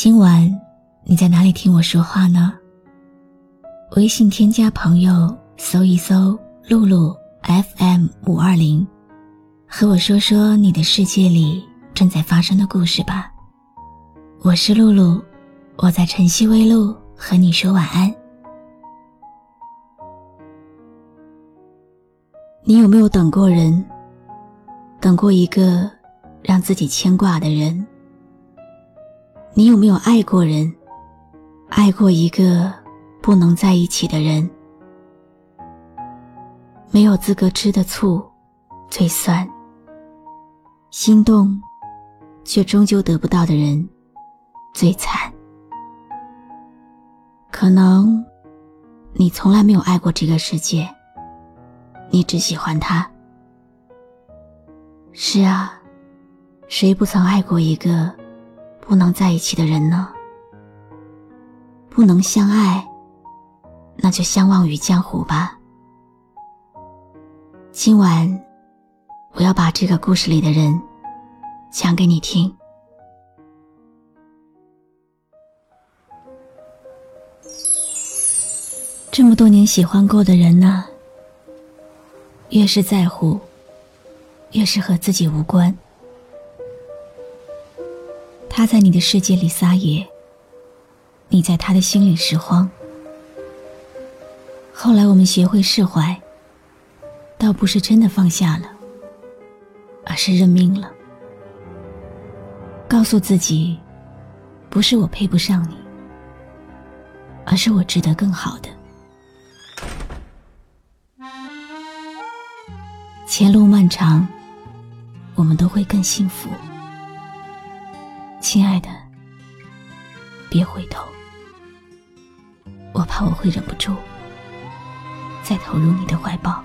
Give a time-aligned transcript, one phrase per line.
[0.00, 0.48] 今晚
[1.02, 2.54] 你在哪里听我说话呢？
[3.96, 6.38] 微信添加朋友，搜一搜
[6.70, 7.12] “露露
[7.42, 8.86] FM 五二零”，
[9.66, 13.32] 和我说说你的世界里正在发生的故事吧。
[14.42, 15.20] 我是露露，
[15.78, 18.14] 我在晨曦微露和你说晚安。
[22.62, 23.84] 你有没有等过人？
[25.00, 25.90] 等过一个
[26.40, 27.84] 让自己牵挂的人？
[29.54, 30.72] 你有没有爱过人？
[31.68, 32.72] 爱过一个
[33.20, 34.48] 不能在一起的人？
[36.90, 38.24] 没有资格吃的醋
[38.88, 39.48] 最酸，
[40.90, 41.60] 心动
[42.44, 43.86] 却终究得不到的人
[44.72, 45.30] 最惨。
[47.50, 48.24] 可能
[49.12, 50.88] 你从来没有爱过这个世界，
[52.10, 53.10] 你只喜欢他。
[55.12, 55.72] 是啊，
[56.68, 58.14] 谁不曾爱过一个？
[58.88, 60.08] 不能在一起的人呢？
[61.90, 62.82] 不能相爱，
[63.96, 65.58] 那就相忘于江湖吧。
[67.70, 68.42] 今晚，
[69.34, 70.80] 我要把这个故事里的人
[71.70, 72.50] 讲给你听。
[79.12, 80.86] 这么多年喜欢过的人呢，
[82.48, 83.38] 越是在乎，
[84.52, 85.76] 越是和自己无关。
[88.58, 90.04] 他在你的世界里撒野，
[91.28, 92.68] 你在他的心里拾荒。
[94.74, 96.20] 后来我们学会释怀，
[97.38, 98.68] 倒不是真的放下了，
[100.04, 100.90] 而是认命了。
[102.88, 103.78] 告诉自己，
[104.68, 105.76] 不是我配不上你，
[107.46, 108.68] 而是我值得更好的。
[113.24, 114.26] 前路漫长，
[115.36, 116.50] 我们都会更幸福。
[118.40, 118.88] 亲爱的，
[120.48, 121.04] 别回头，
[122.94, 123.94] 我怕我会忍不住
[125.42, 126.62] 再投入你的怀抱。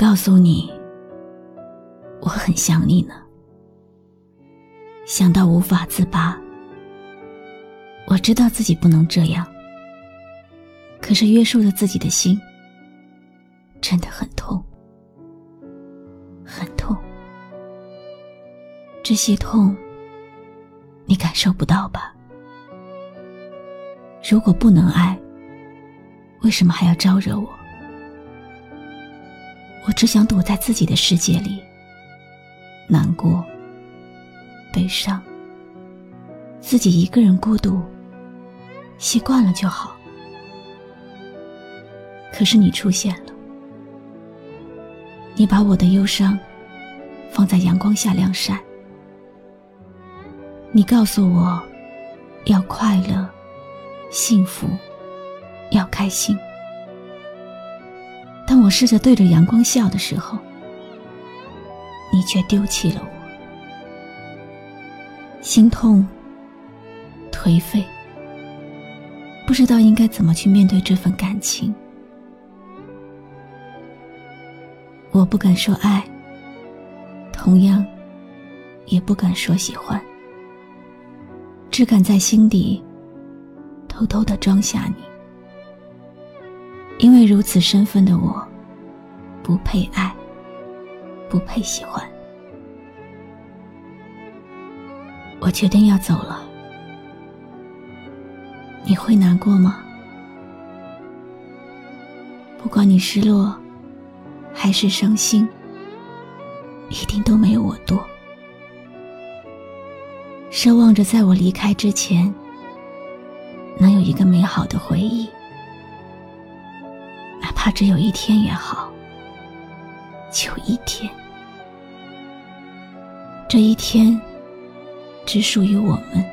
[0.00, 0.72] 告诉你，
[2.22, 3.12] 我很想你呢？
[5.04, 6.40] 想到无法自拔。
[8.06, 9.46] 我知道自己不能这样，
[11.02, 12.40] 可是约束着自己的心，
[13.82, 14.64] 真的很痛，
[16.46, 16.96] 很痛。
[19.04, 19.76] 这些痛，
[21.04, 22.16] 你感受不到吧？
[24.30, 25.20] 如果不能爱，
[26.40, 27.46] 为什么还要招惹我？
[29.86, 31.62] 我只想躲在自己的世界里，
[32.86, 33.44] 难过、
[34.72, 35.20] 悲伤，
[36.60, 37.80] 自己一个人孤独，
[38.98, 39.96] 习惯了就好。
[42.32, 43.32] 可是你出现了，
[45.34, 46.38] 你把我的忧伤
[47.30, 48.60] 放在阳光下晾晒，
[50.72, 51.60] 你告诉我，
[52.44, 53.28] 要快乐、
[54.10, 54.68] 幸福，
[55.70, 56.38] 要开心。
[58.60, 60.38] 当我试着对着阳光笑的时候，
[62.12, 63.08] 你却丢弃了我，
[65.40, 66.06] 心痛、
[67.32, 67.82] 颓废，
[69.46, 71.74] 不知道应该怎么去面对这份感情。
[75.10, 76.06] 我不敢说爱，
[77.32, 77.82] 同样
[78.84, 79.98] 也不敢说喜欢，
[81.70, 82.84] 只敢在心底
[83.88, 84.96] 偷偷的装下你。
[86.98, 88.46] 因为如此身份的我，
[89.42, 90.14] 不配爱，
[91.28, 92.02] 不配喜欢。
[95.40, 96.42] 我决定要走了，
[98.84, 99.82] 你会难过吗？
[102.62, 103.56] 不管你失落，
[104.52, 105.48] 还是伤心，
[106.90, 107.98] 一定都没有我多。
[110.50, 112.32] 奢望着在我离开之前，
[113.78, 115.26] 能有一个美好的回忆，
[117.40, 118.89] 哪怕只有一天也好，
[120.30, 121.10] 就一天。
[123.48, 124.20] 这一天。
[125.26, 126.24] 只属于我们，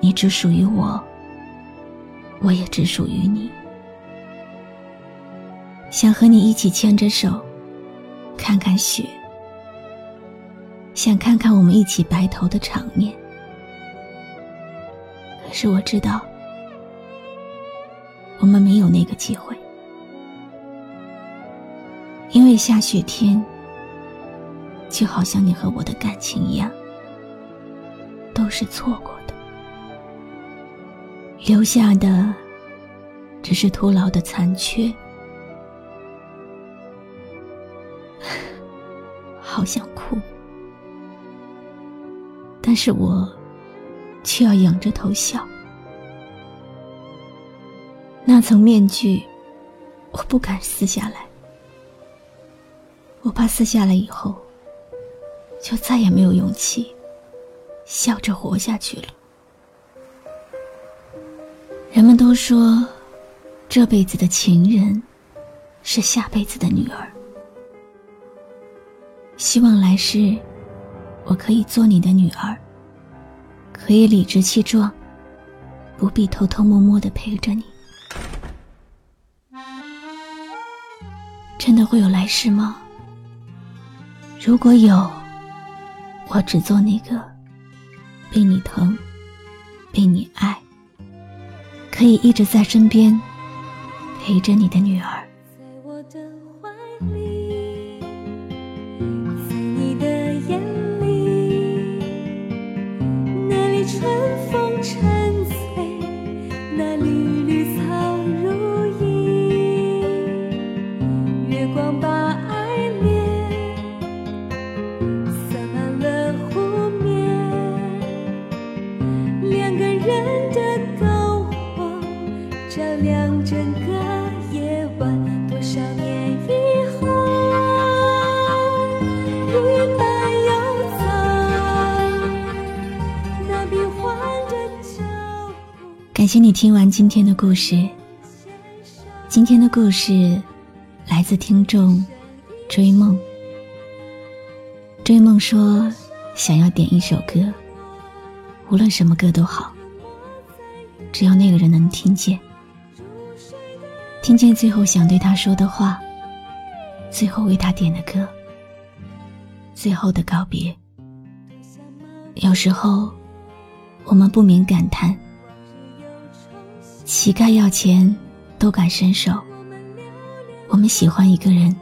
[0.00, 0.98] 你只属于我，
[2.40, 3.50] 我也只属于你。
[5.90, 7.44] 想和你一起牵着手，
[8.38, 9.06] 看看雪，
[10.94, 13.12] 想看看我们一起白头的场面。
[15.46, 16.22] 可是我知道，
[18.38, 19.54] 我们没有那个机会，
[22.34, 23.40] 因为下雪天，
[24.90, 26.68] 就好像你和我的感情一样。
[28.34, 29.34] 都是错过的，
[31.46, 32.34] 留下的
[33.40, 34.92] 只是徒劳的残缺。
[39.40, 40.18] 好想哭，
[42.60, 43.32] 但是我
[44.24, 45.46] 却要仰着头笑。
[48.24, 49.22] 那层面具，
[50.10, 51.24] 我不敢撕下来，
[53.24, 54.34] 我怕撕下来以后，
[55.62, 56.94] 就再也没有勇气。
[57.86, 59.04] 笑着活下去了。
[61.90, 62.86] 人们都说，
[63.68, 65.02] 这辈子的情人
[65.82, 67.10] 是下辈子的女儿。
[69.36, 70.36] 希望来世，
[71.24, 72.56] 我可以做你的女儿，
[73.72, 74.90] 可以理直气壮，
[75.96, 77.64] 不必偷偷摸摸的陪着你。
[81.58, 82.82] 真的会有来世吗？
[84.46, 85.10] 如果有，
[86.28, 87.18] 我只做那个。
[88.30, 88.98] 被你疼，
[89.90, 90.54] 被你爱，
[91.90, 93.18] 可以一直在身边
[94.20, 95.26] 陪着你的女儿。
[95.56, 96.18] 在我的
[96.60, 96.68] 怀
[97.06, 98.04] 里，
[120.06, 120.60] 人的
[121.00, 121.98] 篝火
[122.68, 123.88] 照亮整个
[124.52, 127.08] 夜晚，多少年以后
[136.12, 137.88] 感谢你听完今天的故事。
[139.28, 140.40] 今天的故事
[141.08, 142.04] 来自听众
[142.68, 143.18] 追梦。
[145.02, 145.90] 追梦说
[146.34, 147.40] 想要点一首歌，
[148.70, 149.73] 无论什么歌都好，
[151.14, 152.36] 只要那个人能听见，
[154.20, 156.00] 听见最后想对他说的话，
[157.08, 158.28] 最后为他点的歌，
[159.76, 160.76] 最后的告别。
[162.34, 163.14] 有时候，
[164.04, 165.16] 我们不免感叹。
[167.04, 168.12] 乞丐要钱
[168.58, 169.40] 都敢伸手，
[170.66, 171.74] 我们喜欢一个人，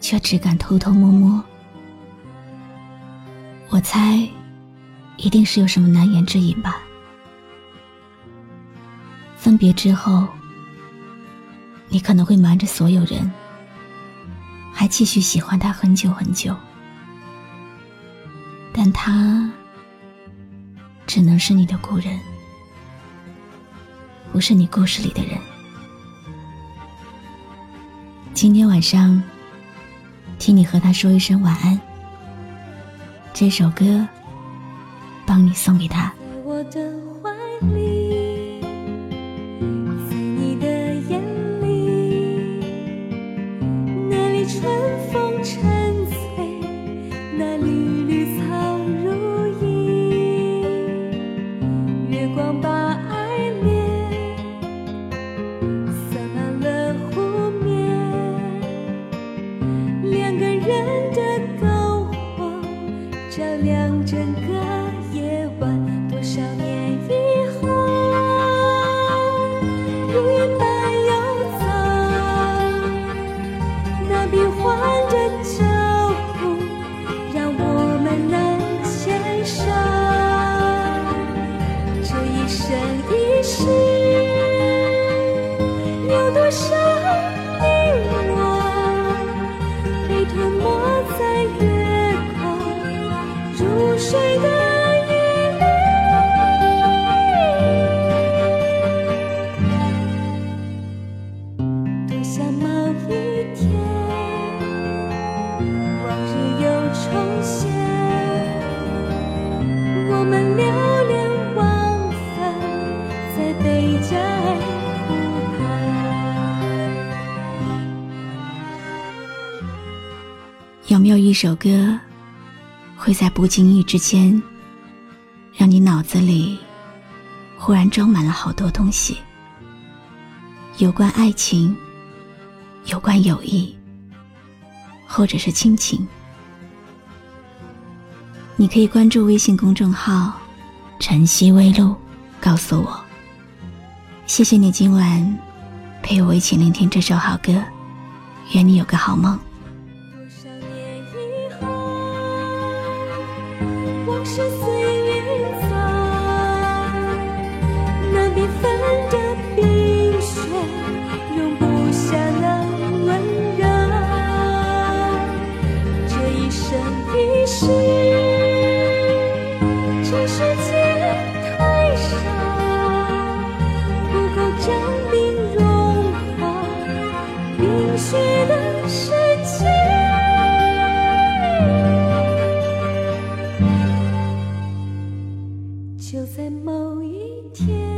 [0.00, 1.44] 却只敢偷偷摸摸。
[3.68, 4.26] 我猜，
[5.18, 6.80] 一定是有什么难言之隐吧。
[9.40, 10.28] 分别之后，
[11.88, 13.32] 你可能会瞒着所有人，
[14.70, 16.54] 还继续喜欢他很久很久，
[18.70, 19.50] 但他
[21.06, 22.20] 只能是你的故人。
[24.30, 25.38] 不是你故事里的人。
[28.34, 29.22] 今天晚上，
[30.38, 31.80] 替你和他说一声晚安。
[33.32, 34.06] 这首歌，
[35.24, 36.12] 帮你送给他。
[120.86, 121.96] 有没有一首歌，
[122.96, 124.42] 会在不经意之间，
[125.54, 126.58] 让你脑子里
[127.56, 129.16] 忽然装满了好多东西？
[130.78, 131.76] 有关爱情，
[132.86, 133.72] 有关友谊，
[135.06, 136.06] 或者是亲情。
[138.56, 140.32] 你可以关注微信公众号
[140.98, 141.94] “晨曦微露”，
[142.42, 143.09] 告诉我。
[144.30, 145.38] 谢谢你今晚
[146.04, 147.52] 陪我一起聆听这首好歌，
[148.52, 149.36] 愿你有个好梦。
[187.66, 187.89] 天，